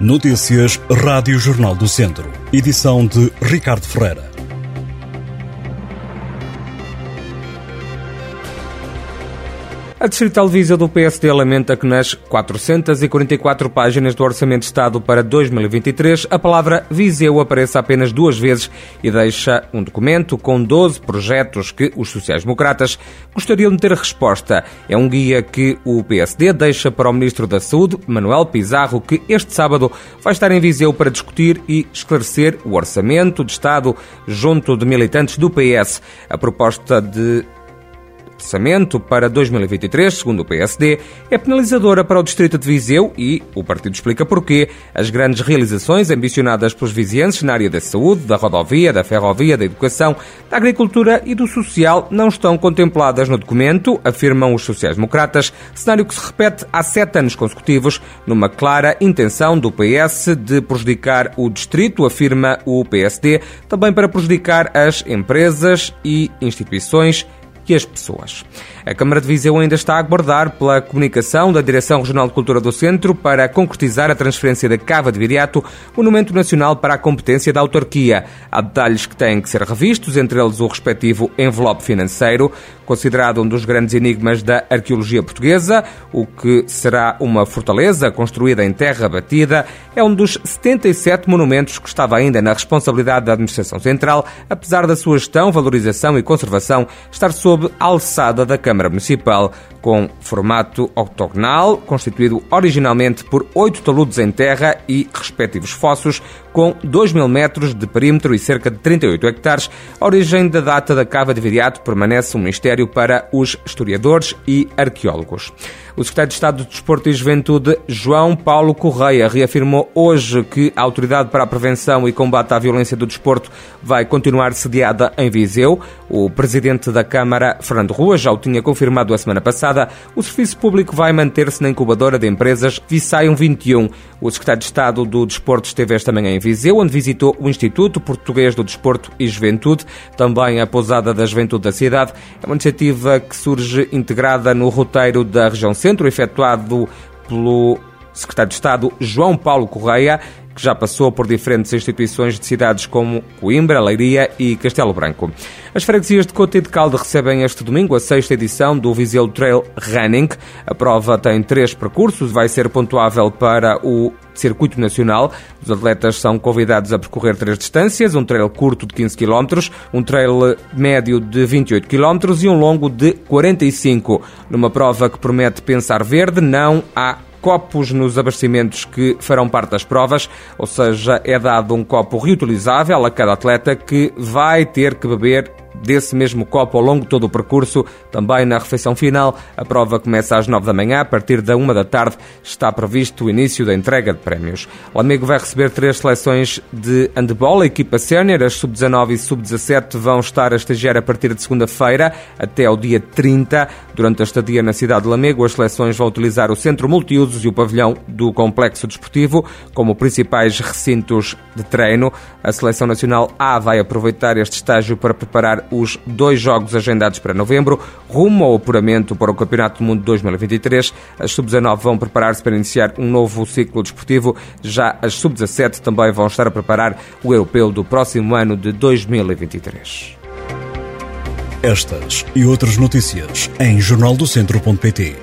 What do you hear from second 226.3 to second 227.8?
a preparar o europeu